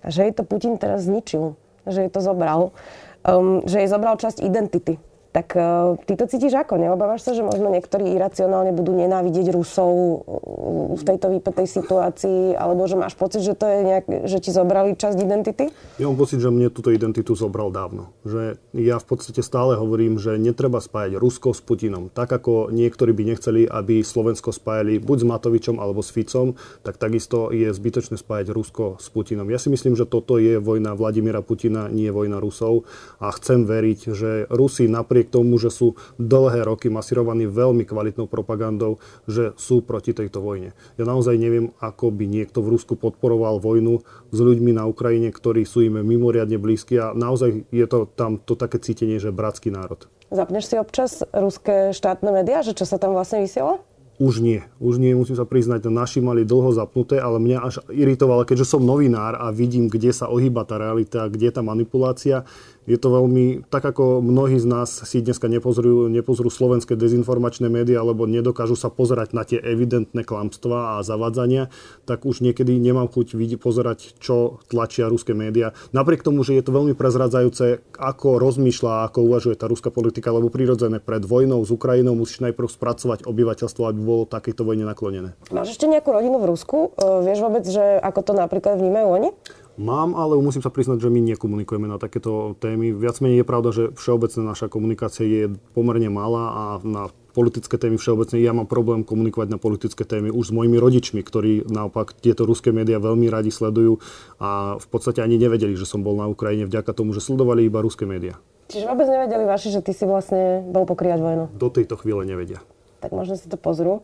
a 0.04 0.08
že 0.12 0.28
jej 0.28 0.34
to 0.36 0.44
Putin 0.44 0.76
teraz 0.76 1.08
zničil, 1.08 1.56
že 1.88 2.06
jej 2.06 2.12
to 2.12 2.20
zobral, 2.20 2.76
um, 3.24 3.64
že 3.64 3.82
jej 3.82 3.90
zobral 3.90 4.20
časť 4.20 4.44
identity 4.44 5.00
tak 5.38 5.54
uh, 5.54 5.94
ty 6.02 6.18
to 6.18 6.26
cítiš 6.26 6.58
ako? 6.58 6.82
Neobávaš 6.82 7.30
sa, 7.30 7.38
že 7.38 7.46
možno 7.46 7.70
niektorí 7.70 8.10
iracionálne 8.10 8.74
budú 8.74 8.98
nenávidieť 8.98 9.54
Rusov 9.54 9.94
uh, 9.94 10.98
v 10.98 11.04
tejto 11.06 11.30
výpetej 11.30 11.70
situácii, 11.78 12.58
alebo 12.58 12.90
že 12.90 12.98
máš 12.98 13.14
pocit, 13.14 13.46
že 13.46 13.54
to 13.54 13.70
je 13.70 13.80
nejak, 13.86 14.06
že 14.26 14.42
ti 14.42 14.50
zobrali 14.50 14.98
časť 14.98 15.18
identity? 15.22 15.70
Ja 16.02 16.10
mám 16.10 16.18
pocit, 16.18 16.42
že 16.42 16.50
mne 16.50 16.74
túto 16.74 16.90
identitu 16.90 17.38
zobral 17.38 17.70
dávno. 17.70 18.18
Že 18.26 18.58
ja 18.82 18.98
v 18.98 19.06
podstate 19.06 19.46
stále 19.46 19.78
hovorím, 19.78 20.18
že 20.18 20.42
netreba 20.42 20.82
spájať 20.82 21.22
Rusko 21.22 21.54
s 21.54 21.62
Putinom. 21.62 22.10
Tak 22.10 22.34
ako 22.42 22.74
niektorí 22.74 23.14
by 23.14 23.38
nechceli, 23.38 23.70
aby 23.70 24.02
Slovensko 24.02 24.50
spájali 24.50 24.98
buď 24.98 25.18
s 25.22 25.26
Matovičom 25.30 25.78
alebo 25.78 26.02
s 26.02 26.10
Ficom, 26.10 26.58
tak 26.82 26.98
takisto 26.98 27.54
je 27.54 27.70
zbytočné 27.70 28.18
spájať 28.18 28.50
Rusko 28.50 28.98
s 28.98 29.14
Putinom. 29.14 29.46
Ja 29.54 29.62
si 29.62 29.70
myslím, 29.70 29.94
že 29.94 30.10
toto 30.10 30.42
je 30.42 30.58
vojna 30.58 30.98
Vladimíra 30.98 31.46
Putina, 31.46 31.86
nie 31.94 32.10
vojna 32.10 32.42
Rusov 32.42 32.90
a 33.22 33.30
chcem 33.38 33.70
veriť, 33.70 34.00
že 34.18 34.50
Rusi 34.50 34.90
napriek 34.90 35.27
napriek 35.28 35.36
tomu, 35.36 35.60
že 35.60 35.70
sú 35.70 36.00
dlhé 36.16 36.64
roky 36.64 36.88
masírovaní 36.88 37.46
veľmi 37.46 37.84
kvalitnou 37.84 38.32
propagandou, 38.32 39.04
že 39.28 39.52
sú 39.60 39.84
proti 39.84 40.16
tejto 40.16 40.40
vojne. 40.40 40.72
Ja 40.96 41.04
naozaj 41.04 41.36
neviem, 41.36 41.76
ako 41.84 42.16
by 42.16 42.26
niekto 42.26 42.64
v 42.64 42.80
Rusku 42.80 42.96
podporoval 42.96 43.60
vojnu 43.60 44.00
s 44.32 44.40
ľuďmi 44.40 44.80
na 44.80 44.88
Ukrajine, 44.88 45.30
ktorí 45.30 45.68
sú 45.68 45.84
im 45.84 46.00
mimoriadne 46.00 46.56
blízki 46.56 46.96
a 46.98 47.12
naozaj 47.12 47.68
je 47.70 47.86
to 47.86 48.08
tam 48.16 48.40
to 48.40 48.56
také 48.56 48.80
cítenie, 48.80 49.20
že 49.20 49.36
bratský 49.36 49.70
národ. 49.70 50.08
Zapneš 50.32 50.72
si 50.72 50.76
občas 50.80 51.24
ruské 51.32 51.92
štátne 51.96 52.32
médiá, 52.32 52.64
že 52.64 52.76
čo 52.76 52.84
sa 52.84 53.00
tam 53.00 53.16
vlastne 53.16 53.44
vysiela? 53.44 53.80
Už 54.18 54.42
nie. 54.42 54.66
Už 54.82 54.98
nie, 54.98 55.14
musím 55.14 55.38
sa 55.38 55.46
priznať, 55.46 55.94
naši 55.94 56.26
mali 56.26 56.42
dlho 56.42 56.74
zapnuté, 56.74 57.22
ale 57.22 57.38
mňa 57.38 57.58
až 57.62 57.86
iritovalo, 57.94 58.50
keďže 58.50 58.74
som 58.74 58.82
novinár 58.82 59.38
a 59.38 59.54
vidím, 59.54 59.86
kde 59.94 60.10
sa 60.10 60.26
ohýba 60.26 60.66
tá 60.66 60.82
realita, 60.82 61.30
kde 61.30 61.46
je 61.46 61.54
tá 61.54 61.62
manipulácia, 61.62 62.42
je 62.88 62.96
to 62.96 63.12
veľmi, 63.12 63.68
tak 63.68 63.84
ako 63.84 64.24
mnohí 64.24 64.56
z 64.56 64.66
nás 64.66 64.88
si 64.88 65.20
dneska 65.20 65.52
nepozrú, 65.52 66.08
nepozrú 66.08 66.48
slovenské 66.48 66.96
dezinformačné 66.96 67.68
médiá, 67.68 68.00
alebo 68.00 68.24
nedokážu 68.24 68.80
sa 68.80 68.88
pozerať 68.88 69.36
na 69.36 69.44
tie 69.44 69.60
evidentné 69.60 70.24
klamstvá 70.24 70.98
a 70.98 71.04
zavadzania, 71.04 71.68
tak 72.08 72.24
už 72.24 72.40
niekedy 72.40 72.80
nemám 72.80 73.12
chuť 73.12 73.36
vidieť, 73.36 73.60
pozerať, 73.60 74.16
čo 74.24 74.64
tlačia 74.72 75.12
ruské 75.12 75.36
médiá. 75.36 75.76
Napriek 75.92 76.24
tomu, 76.24 76.48
že 76.48 76.56
je 76.56 76.64
to 76.64 76.72
veľmi 76.72 76.96
prezradzajúce, 76.96 77.84
ako 78.00 78.40
rozmýšľa, 78.40 79.12
ako 79.12 79.20
uvažuje 79.28 79.60
tá 79.60 79.68
ruská 79.68 79.92
politika, 79.92 80.32
lebo 80.32 80.48
prirodzené 80.48 81.04
pred 81.04 81.28
vojnou 81.28 81.60
s 81.60 81.70
Ukrajinou 81.76 82.16
musíš 82.16 82.40
najprv 82.48 82.72
spracovať 82.72 83.28
obyvateľstvo, 83.28 83.84
aby 83.84 84.00
bolo 84.00 84.24
takejto 84.24 84.64
vojne 84.64 84.88
naklonené. 84.88 85.36
Máš 85.52 85.76
ešte 85.76 85.92
nejakú 85.92 86.16
rodinu 86.16 86.40
v 86.40 86.56
Rusku? 86.56 86.96
E, 86.96 87.28
vieš 87.28 87.44
vôbec, 87.44 87.68
že 87.68 88.00
ako 88.00 88.20
to 88.24 88.32
napríklad 88.32 88.80
vnímajú 88.80 89.08
oni? 89.12 89.30
Mám, 89.78 90.18
ale 90.18 90.42
musím 90.42 90.66
sa 90.66 90.74
priznať, 90.74 91.06
že 91.06 91.14
my 91.14 91.22
nekomunikujeme 91.38 91.86
na 91.86 92.02
takéto 92.02 92.58
témy. 92.58 92.98
Viac 92.98 93.22
menej 93.22 93.46
je 93.46 93.50
pravda, 93.50 93.70
že 93.70 93.84
všeobecne 93.94 94.42
naša 94.50 94.74
komunikácia 94.74 95.22
je 95.22 95.54
pomerne 95.78 96.10
malá 96.10 96.46
a 96.50 96.64
na 96.82 97.14
politické 97.38 97.78
témy 97.78 98.02
všeobecne 98.02 98.42
ja 98.42 98.58
mám 98.58 98.66
problém 98.66 99.06
komunikovať 99.06 99.54
na 99.54 99.62
politické 99.62 100.02
témy 100.02 100.34
už 100.34 100.50
s 100.50 100.56
mojimi 100.58 100.82
rodičmi, 100.82 101.22
ktorí 101.22 101.70
naopak 101.70 102.18
tieto 102.18 102.50
ruské 102.50 102.74
médiá 102.74 102.98
veľmi 102.98 103.30
radi 103.30 103.54
sledujú 103.54 104.02
a 104.42 104.82
v 104.82 104.88
podstate 104.90 105.22
ani 105.22 105.38
nevedeli, 105.38 105.78
že 105.78 105.86
som 105.86 106.02
bol 106.02 106.18
na 106.18 106.26
Ukrajine 106.26 106.66
vďaka 106.66 106.98
tomu, 106.98 107.14
že 107.14 107.22
sledovali 107.22 107.70
iba 107.70 107.78
ruské 107.78 108.10
médiá. 108.10 108.42
Čiže 108.74 108.90
vôbec 108.90 109.06
nevedeli 109.06 109.46
vaši, 109.46 109.70
že 109.70 109.86
ty 109.86 109.94
si 109.94 110.10
vlastne 110.10 110.66
bol 110.74 110.90
pokriať 110.90 111.22
vojnu? 111.22 111.54
Do 111.54 111.70
tejto 111.70 112.02
chvíle 112.02 112.26
nevedia 112.26 112.66
tak 113.00 113.14
možno 113.14 113.38
si 113.38 113.46
to 113.48 113.56
pozrú. 113.56 114.02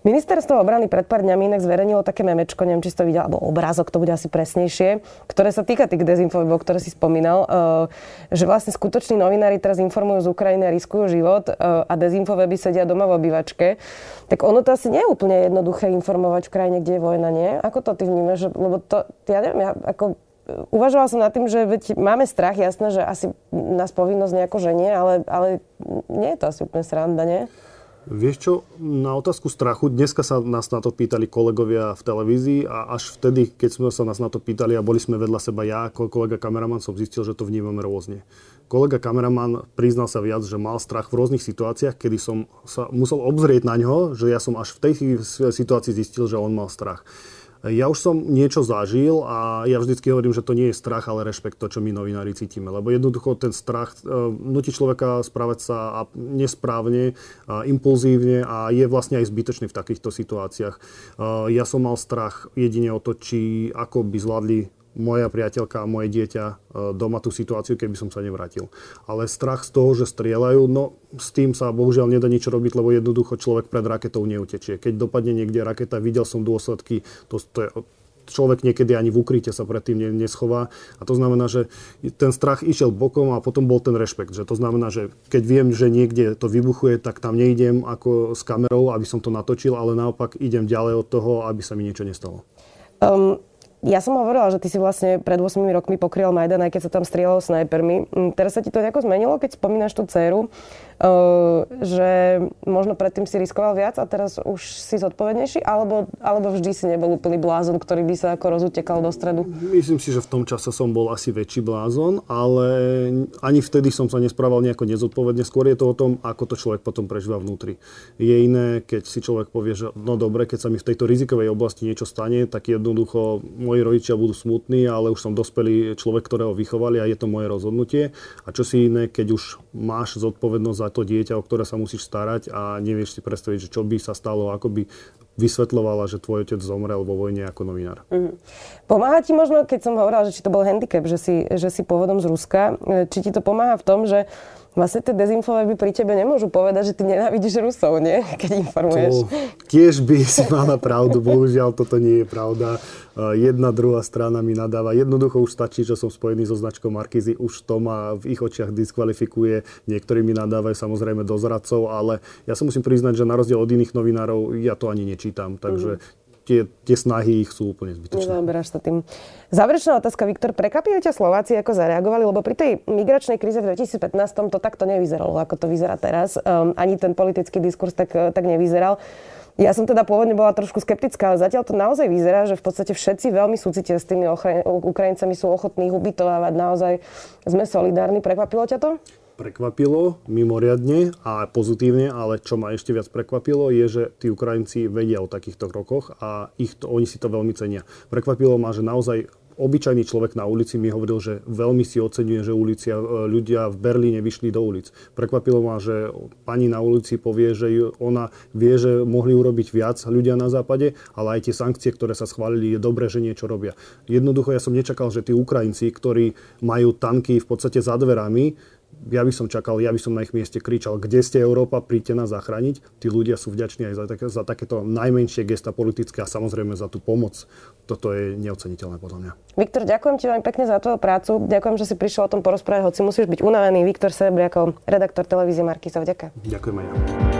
Ministerstvo 0.00 0.56
obrany 0.56 0.88
pred 0.88 1.04
pár 1.04 1.20
dňami 1.20 1.52
inak 1.52 1.60
zverejnilo 1.60 2.00
také 2.00 2.24
memečko, 2.24 2.64
neviem, 2.64 2.80
či 2.80 2.88
si 2.88 2.96
to 2.96 3.04
videl, 3.04 3.28
alebo 3.28 3.36
obrázok, 3.44 3.92
to 3.92 4.00
bude 4.00 4.08
asi 4.08 4.32
presnejšie, 4.32 5.04
ktoré 5.28 5.52
sa 5.52 5.60
týka 5.60 5.84
tých 5.84 6.08
dezinfobov, 6.08 6.64
ktoré 6.64 6.80
si 6.80 6.88
spomínal, 6.88 7.44
uh, 7.44 7.48
že 8.32 8.48
vlastne 8.48 8.72
skutoční 8.72 9.20
novinári 9.20 9.60
teraz 9.60 9.76
informujú 9.76 10.24
z 10.24 10.32
Ukrajiny 10.32 10.64
a 10.64 10.72
riskujú 10.72 11.04
život 11.12 11.52
uh, 11.52 11.84
a 11.84 11.92
by 12.00 12.56
sedia 12.56 12.88
doma 12.88 13.04
v 13.12 13.20
obývačke. 13.20 13.76
Tak 14.32 14.40
ono 14.40 14.64
to 14.64 14.72
asi 14.72 14.88
nie 14.88 15.04
je 15.04 15.12
úplne 15.12 15.52
jednoduché 15.52 15.92
informovať 15.92 16.48
v 16.48 16.54
krajine, 16.56 16.76
kde 16.80 16.96
je 16.96 17.02
vojna, 17.04 17.28
nie? 17.28 17.50
Ako 17.60 17.84
to 17.84 17.92
ty 17.92 18.08
vnímaš? 18.08 18.48
Lebo 18.56 18.80
to, 18.80 19.04
ja 19.28 19.44
neviem, 19.44 19.60
ja 19.68 19.70
ako 19.76 20.16
uvažovala 20.70 21.08
som 21.12 21.20
nad 21.22 21.30
tým, 21.30 21.46
že 21.46 21.68
veď 21.68 21.94
máme 21.94 22.26
strach, 22.26 22.56
jasné, 22.58 22.90
že 22.90 23.02
asi 23.04 23.30
nás 23.52 23.92
povinnosť 23.94 24.32
nejako 24.34 24.58
ženie, 24.58 24.90
ale, 24.90 25.22
ale 25.28 25.48
nie 26.10 26.34
je 26.34 26.38
to 26.40 26.46
asi 26.50 26.60
úplne 26.64 26.84
sranda, 26.84 27.22
nie? 27.28 27.42
Vieš 28.08 28.36
čo, 28.40 28.52
na 28.80 29.12
otázku 29.12 29.52
strachu, 29.52 29.92
dneska 29.92 30.24
sa 30.24 30.40
nás 30.40 30.72
na 30.72 30.80
to 30.80 30.88
pýtali 30.88 31.28
kolegovia 31.28 31.92
v 31.92 32.00
televízii 32.00 32.60
a 32.64 32.96
až 32.96 33.12
vtedy, 33.12 33.52
keď 33.52 33.70
sme 33.76 33.88
sa 33.92 34.08
nás 34.08 34.16
na 34.16 34.32
to 34.32 34.40
pýtali 34.40 34.72
a 34.72 34.80
boli 34.80 34.96
sme 34.96 35.20
vedľa 35.20 35.36
seba 35.36 35.68
ja 35.68 35.92
ako 35.92 36.08
kolega 36.08 36.40
kameraman, 36.40 36.80
som 36.80 36.96
zistil, 36.96 37.28
že 37.28 37.36
to 37.36 37.44
vnímame 37.44 37.84
rôzne. 37.84 38.24
Kolega 38.72 38.96
kameraman 38.96 39.68
priznal 39.76 40.08
sa 40.08 40.24
viac, 40.24 40.40
že 40.40 40.56
mal 40.56 40.80
strach 40.80 41.12
v 41.12 41.20
rôznych 41.20 41.44
situáciách, 41.44 42.00
kedy 42.00 42.16
som 42.16 42.48
sa 42.64 42.88
musel 42.88 43.20
obzrieť 43.20 43.68
na 43.68 43.76
ňo, 43.76 44.16
že 44.16 44.32
ja 44.32 44.40
som 44.40 44.56
až 44.56 44.80
v 44.80 44.80
tej 44.80 44.92
situácii 45.52 45.92
zistil, 45.92 46.24
že 46.24 46.40
on 46.40 46.56
mal 46.56 46.72
strach. 46.72 47.04
Ja 47.60 47.92
už 47.92 47.98
som 48.00 48.16
niečo 48.16 48.64
zažil 48.64 49.20
a 49.20 49.68
ja 49.68 49.76
vždycky 49.76 50.08
hovorím, 50.08 50.32
že 50.32 50.40
to 50.40 50.56
nie 50.56 50.72
je 50.72 50.80
strach, 50.80 51.12
ale 51.12 51.28
rešpekt, 51.28 51.60
to, 51.60 51.68
čo 51.68 51.84
my 51.84 51.92
novinári 51.92 52.32
cítime. 52.32 52.72
Lebo 52.72 52.88
jednoducho 52.88 53.36
ten 53.36 53.52
strach 53.52 53.92
e, 54.00 54.08
nutí 54.32 54.72
človeka 54.72 55.20
správať 55.20 55.58
sa 55.60 55.76
nesprávne, 56.16 57.12
impulzívne 57.46 58.48
a 58.48 58.72
je 58.72 58.88
vlastne 58.88 59.20
aj 59.20 59.28
zbytočný 59.28 59.68
v 59.68 59.76
takýchto 59.76 60.08
situáciách. 60.08 60.76
E, 60.76 60.80
ja 61.52 61.68
som 61.68 61.84
mal 61.84 62.00
strach 62.00 62.48
jedine 62.56 62.96
o 62.96 63.00
to, 63.02 63.12
či 63.12 63.68
ako 63.76 64.08
by 64.08 64.16
zvládli 64.16 64.79
moja 64.98 65.30
priateľka 65.30 65.82
a 65.82 65.90
moje 65.90 66.10
dieťa 66.10 66.44
e, 66.46 66.54
doma 66.98 67.22
tú 67.22 67.30
situáciu, 67.30 67.78
keby 67.78 67.94
som 67.94 68.10
sa 68.10 68.22
nevrátil. 68.22 68.72
Ale 69.06 69.30
strach 69.30 69.62
z 69.62 69.70
toho, 69.70 69.94
že 69.94 70.10
strieľajú, 70.10 70.66
no 70.66 70.98
s 71.14 71.30
tým 71.30 71.54
sa 71.54 71.70
bohužiaľ 71.70 72.10
nedá 72.10 72.26
nič 72.26 72.46
robiť, 72.50 72.74
lebo 72.74 72.90
jednoducho 72.90 73.38
človek 73.38 73.70
pred 73.70 73.86
raketou 73.86 74.26
neutečie. 74.26 74.82
Keď 74.82 74.98
dopadne 74.98 75.34
niekde 75.36 75.62
raketa, 75.62 76.02
videl 76.02 76.26
som 76.26 76.42
dôsledky, 76.42 77.06
to, 77.30 77.38
to 77.38 77.58
je, 77.62 77.68
človek 78.30 78.62
niekedy 78.62 78.94
ani 78.94 79.10
v 79.10 79.20
ukryte 79.20 79.50
sa 79.50 79.66
predtým 79.66 79.98
neschová. 80.14 80.70
A 80.98 81.02
to 81.02 81.18
znamená, 81.18 81.50
že 81.50 81.66
ten 82.16 82.30
strach 82.30 82.62
išiel 82.62 82.94
bokom 82.94 83.34
a 83.34 83.42
potom 83.42 83.66
bol 83.66 83.82
ten 83.82 83.98
rešpekt. 83.98 84.32
Že 84.32 84.46
to 84.46 84.54
znamená, 84.54 84.88
že 84.88 85.10
keď 85.28 85.42
viem, 85.42 85.68
že 85.74 85.90
niekde 85.90 86.38
to 86.38 86.46
vybuchuje, 86.46 87.02
tak 87.02 87.18
tam 87.18 87.34
nejdem 87.34 87.82
ako 87.82 88.38
s 88.38 88.46
kamerou, 88.46 88.94
aby 88.94 89.04
som 89.04 89.18
to 89.18 89.34
natočil, 89.34 89.74
ale 89.74 89.98
naopak 89.98 90.38
idem 90.38 90.64
ďalej 90.70 90.94
od 91.02 91.06
toho, 91.10 91.32
aby 91.50 91.60
sa 91.60 91.74
mi 91.74 91.84
niečo 91.84 92.06
nestalo. 92.06 92.46
Um, 93.02 93.42
ja 93.80 94.04
som 94.04 94.12
hovorila, 94.12 94.52
že 94.52 94.60
ty 94.60 94.68
si 94.68 94.76
vlastne 94.76 95.16
pred 95.24 95.40
8 95.40 95.56
rokmi 95.72 95.96
pokryl 95.96 96.36
Majdan, 96.36 96.60
aj 96.60 96.76
keď 96.76 96.82
sa 96.84 96.90
tam 97.00 97.04
strieľalo 97.08 97.40
snajpermi. 97.40 98.12
Mm, 98.12 98.30
teraz 98.36 98.52
sa 98.52 98.60
ti 98.60 98.68
to 98.68 98.84
nejako 98.84 99.00
zmenilo, 99.00 99.40
keď 99.40 99.56
spomínaš 99.56 99.96
tú 99.96 100.04
dceru, 100.04 100.52
uh, 101.00 101.64
že 101.80 102.44
možno 102.68 102.92
predtým 102.92 103.24
si 103.24 103.40
riskoval 103.40 103.72
viac 103.72 103.96
a 103.96 104.04
teraz 104.04 104.36
už 104.36 104.60
si 104.60 105.00
zodpovednejší, 105.00 105.64
alebo, 105.64 106.12
alebo 106.20 106.52
vždy 106.52 106.70
si 106.76 106.84
nebol 106.92 107.16
úplný 107.16 107.40
blázon, 107.40 107.80
ktorý 107.80 108.04
by 108.04 108.14
sa 108.20 108.28
ako 108.36 108.60
rozutekal 108.60 109.00
do 109.00 109.08
stredu? 109.08 109.48
Myslím 109.48 109.96
si, 109.96 110.12
že 110.12 110.20
v 110.20 110.28
tom 110.28 110.42
čase 110.44 110.68
som 110.76 110.92
bol 110.92 111.08
asi 111.08 111.32
väčší 111.32 111.64
blázon, 111.64 112.20
ale 112.28 112.68
ani 113.40 113.64
vtedy 113.64 113.88
som 113.88 114.12
sa 114.12 114.20
nesprával 114.20 114.60
nejako 114.60 114.84
nezodpovedne. 114.84 115.40
Skôr 115.40 115.72
je 115.72 115.80
to 115.80 115.88
o 115.88 115.96
tom, 115.96 116.20
ako 116.20 116.52
to 116.52 116.54
človek 116.60 116.84
potom 116.84 117.08
prežíva 117.08 117.40
vnútri. 117.40 117.80
Je 118.20 118.44
iné, 118.44 118.84
keď 118.84 119.08
si 119.08 119.24
človek 119.24 119.48
povie, 119.48 119.72
že 119.72 119.88
no 119.96 120.20
dobre, 120.20 120.44
keď 120.44 120.58
sa 120.58 120.68
mi 120.68 120.76
v 120.76 120.84
tejto 120.84 121.08
rizikovej 121.08 121.48
oblasti 121.48 121.88
niečo 121.88 122.04
stane, 122.04 122.44
tak 122.44 122.68
jednoducho 122.68 123.40
moji 123.70 123.86
rodičia 123.86 124.18
budú 124.18 124.34
smutní, 124.34 124.90
ale 124.90 125.14
už 125.14 125.22
som 125.22 125.38
dospelý 125.38 125.94
človek, 125.94 126.26
ktorého 126.26 126.50
vychovali 126.50 126.98
a 126.98 127.06
je 127.06 127.14
to 127.14 127.30
moje 127.30 127.46
rozhodnutie. 127.46 128.10
A 128.42 128.50
čo 128.50 128.66
si 128.66 128.90
iné, 128.90 129.06
keď 129.06 129.38
už 129.38 129.62
máš 129.70 130.18
zodpovednosť 130.18 130.80
za 130.82 130.88
to 130.90 131.06
dieťa, 131.06 131.38
o 131.38 131.46
ktoré 131.46 131.62
sa 131.62 131.78
musíš 131.78 132.02
starať 132.02 132.50
a 132.50 132.82
nevieš 132.82 133.14
si 133.14 133.20
predstaviť, 133.22 133.70
že 133.70 133.72
čo 133.72 133.86
by 133.86 133.96
sa 134.02 134.10
stalo, 134.18 134.50
ako 134.50 134.66
by 134.74 134.82
vysvetľovala, 135.38 136.10
že 136.10 136.20
tvoj 136.20 136.44
otec 136.44 136.60
zomrel 136.60 137.00
vo 137.00 137.16
vojne 137.16 137.48
ako 137.48 137.72
novinár. 137.72 138.04
Mm-hmm. 138.12 138.34
Pomáha 138.84 139.24
ti 139.24 139.32
možno, 139.32 139.64
keď 139.64 139.80
som 139.88 139.94
hovorila, 139.96 140.28
že 140.28 140.36
či 140.36 140.44
to 140.44 140.52
bol 140.52 140.66
handicap, 140.66 141.06
že 141.08 141.16
si, 141.16 141.46
že 141.48 141.72
si 141.72 141.80
pôvodom 141.86 142.20
z 142.20 142.28
Ruska, 142.28 142.76
či 143.08 143.18
ti 143.24 143.30
to 143.32 143.40
pomáha 143.40 143.80
v 143.80 143.86
tom, 143.86 144.04
že 144.04 144.28
Vlastne 144.70 145.02
tie 145.02 145.10
dezinfové 145.10 145.66
by 145.66 145.74
pri 145.74 145.90
tebe 145.90 146.14
nemôžu 146.14 146.46
povedať, 146.46 146.94
že 146.94 146.96
ty 146.96 147.02
nenávidíš 147.02 147.58
Rusov, 147.58 147.98
nie? 147.98 148.22
Keď 148.40 148.50
informuješ. 148.70 149.26
To 149.26 149.40
tiež 149.66 150.06
by 150.06 150.22
si 150.22 150.46
mala 150.46 150.78
pravdu, 150.78 151.18
bohužiaľ 151.18 151.74
toto 151.74 151.98
nie 151.98 152.22
je 152.22 152.26
pravda. 152.26 152.78
Jedna, 153.18 153.74
druhá 153.74 154.00
strana 154.06 154.38
mi 154.40 154.54
nadáva. 154.54 154.94
Jednoducho 154.94 155.42
už 155.42 155.50
stačí, 155.50 155.82
že 155.82 155.98
som 155.98 156.06
spojený 156.08 156.46
so 156.46 156.54
značkou 156.54 156.88
Markizy, 156.88 157.34
už 157.34 157.66
to 157.66 157.82
ma 157.82 158.14
v 158.14 158.32
ich 158.32 158.40
očiach 158.40 158.70
diskvalifikuje. 158.70 159.66
Niektorí 159.90 160.22
mi 160.22 160.32
nadávajú 160.32 160.78
samozrejme 160.78 161.26
do 161.26 161.34
zradcov, 161.34 161.90
ale 161.90 162.22
ja 162.46 162.54
sa 162.54 162.62
musím 162.62 162.86
priznať, 162.86 163.18
že 163.18 163.28
na 163.28 163.34
rozdiel 163.34 163.58
od 163.58 163.66
iných 163.66 163.92
novinárov 163.92 164.54
ja 164.62 164.78
to 164.78 164.88
ani 164.88 165.02
nečítam. 165.02 165.58
Takže 165.58 165.98
tie, 166.50 166.66
tie 166.66 166.96
snahy 166.98 167.46
ich 167.46 167.54
sú 167.54 167.70
úplne 167.70 167.94
zbytočné. 167.94 168.26
Nezaoberáš 168.26 168.74
sa 168.74 168.82
tým. 168.82 169.06
Záverečná 169.54 170.02
otázka, 170.02 170.26
Viktor. 170.26 170.50
Prekvapili 170.50 170.98
ťa 170.98 171.14
Slováci, 171.14 171.54
ako 171.54 171.70
zareagovali? 171.78 172.26
Lebo 172.26 172.42
pri 172.42 172.58
tej 172.58 172.70
migračnej 172.90 173.38
kríze 173.38 173.62
v 173.62 173.70
2015 173.78 174.50
to 174.50 174.58
takto 174.58 174.90
nevyzeralo, 174.90 175.38
ako 175.38 175.54
to 175.54 175.66
vyzerá 175.70 175.94
teraz. 175.94 176.34
Um, 176.42 176.74
ani 176.74 176.98
ten 176.98 177.14
politický 177.14 177.62
diskurs 177.62 177.94
tak, 177.94 178.10
tak 178.10 178.42
nevyzeral. 178.42 178.98
Ja 179.60 179.76
som 179.76 179.84
teda 179.84 180.08
pôvodne 180.08 180.32
bola 180.32 180.56
trošku 180.56 180.80
skeptická, 180.80 181.34
ale 181.34 181.38
zatiaľ 181.38 181.68
to 181.68 181.76
naozaj 181.76 182.08
vyzerá, 182.08 182.48
že 182.48 182.56
v 182.56 182.64
podstate 182.64 182.96
všetci 182.96 183.28
veľmi 183.28 183.60
súcite 183.60 183.92
s 183.92 184.08
tými 184.08 184.24
Ukrajincami, 184.64 185.36
sú 185.36 185.52
ochotní 185.52 185.92
ich 185.92 185.94
ubytovávať. 185.94 186.52
Naozaj 186.56 186.92
sme 187.44 187.68
solidárni. 187.68 188.24
Prekvapilo 188.24 188.64
ťa 188.64 188.80
to? 188.80 188.96
Prekvapilo 189.40 190.20
mimoriadne 190.28 191.16
a 191.24 191.48
pozitívne, 191.48 192.12
ale 192.12 192.36
čo 192.44 192.60
ma 192.60 192.76
ešte 192.76 192.92
viac 192.92 193.08
prekvapilo, 193.08 193.72
je, 193.72 193.86
že 193.88 194.02
tí 194.20 194.28
Ukrajinci 194.28 194.84
vedia 194.92 195.24
o 195.24 195.32
takýchto 195.32 195.72
krokoch 195.72 196.12
a 196.20 196.52
ich 196.60 196.76
to, 196.76 196.84
oni 196.92 197.08
si 197.08 197.16
to 197.16 197.32
veľmi 197.32 197.56
cenia. 197.56 197.88
Prekvapilo 198.12 198.60
ma, 198.60 198.76
že 198.76 198.84
naozaj 198.84 199.40
obyčajný 199.60 200.08
človek 200.08 200.40
na 200.40 200.48
ulici 200.48 200.80
mi 200.80 200.88
hovoril, 200.88 201.20
že 201.20 201.34
veľmi 201.44 201.84
si 201.84 202.00
oceňuje, 202.00 202.40
že 202.40 202.56
ulicia, 202.56 202.96
e, 202.96 203.28
ľudia 203.28 203.68
v 203.68 203.76
Berlíne 203.76 204.24
vyšli 204.24 204.48
do 204.48 204.64
ulic. 204.64 204.88
Prekvapilo 205.12 205.60
ma, 205.60 205.76
že 205.76 206.08
pani 206.48 206.72
na 206.72 206.80
ulici 206.80 207.20
povie, 207.20 207.52
že 207.52 207.68
ona 208.00 208.32
vie, 208.56 208.80
že 208.80 209.04
mohli 209.04 209.36
urobiť 209.36 209.68
viac 209.76 210.00
ľudia 210.08 210.40
na 210.40 210.48
západe, 210.48 210.96
ale 211.12 211.38
aj 211.38 211.52
tie 211.52 211.54
sankcie, 211.54 211.92
ktoré 211.92 212.16
sa 212.16 212.24
schválili, 212.24 212.76
je 212.76 212.80
dobré, 212.80 213.12
že 213.12 213.20
niečo 213.20 213.44
robia. 213.44 213.76
Jednoducho 214.08 214.56
ja 214.56 214.64
som 214.64 214.72
nečakal, 214.72 215.12
že 215.12 215.20
tí 215.20 215.36
Ukrajinci, 215.36 215.92
ktorí 215.92 216.32
majú 216.64 216.96
tanky 216.96 217.36
v 217.36 217.46
podstate 217.46 217.84
za 217.84 218.00
dverami, 218.00 218.56
ja 219.08 219.24
by 219.24 219.32
som 219.32 219.48
čakal, 219.48 219.80
ja 219.80 219.88
by 219.88 220.00
som 220.00 220.12
na 220.12 220.26
ich 220.26 220.36
mieste 220.36 220.60
kričal, 220.60 221.00
kde 221.00 221.24
ste 221.24 221.40
Európa, 221.40 221.80
príďte 221.80 222.12
nás 222.12 222.28
zachrániť. 222.28 223.00
Tí 223.00 223.08
ľudia 223.08 223.40
sú 223.40 223.48
vďační 223.48 223.92
aj 223.92 223.94
za, 223.96 224.04
také, 224.04 224.24
za 224.28 224.42
takéto 224.44 224.84
najmenšie 224.84 225.48
gesta 225.48 225.72
politické 225.72 226.20
a 226.20 226.28
samozrejme 226.28 226.76
za 226.76 226.92
tú 226.92 227.00
pomoc. 227.00 227.48
Toto 227.88 228.12
je 228.12 228.36
neoceniteľné 228.36 229.00
podľa 229.00 229.18
mňa. 229.18 229.32
Viktor, 229.56 229.88
ďakujem 229.88 230.16
ti 230.20 230.24
veľmi 230.28 230.44
pekne 230.44 230.64
za 230.68 230.76
tvoju 230.76 231.00
prácu. 231.00 231.40
Ďakujem, 231.48 231.76
že 231.80 231.88
si 231.88 231.94
prišiel 231.96 232.28
o 232.28 232.32
tom 232.32 232.44
porozprávať, 232.44 232.92
hoci 232.92 233.00
musíš 233.00 233.26
byť 233.32 233.40
unavený. 233.40 233.88
Viktor 233.88 234.12
Serebriakov, 234.12 234.76
redaktor 234.84 235.24
televízie 235.24 235.64
Markizov. 235.64 236.04
Ďakujem. 236.04 236.36
Ďakujem 236.44 236.76
aj 236.76 236.86
ja. 236.86 237.39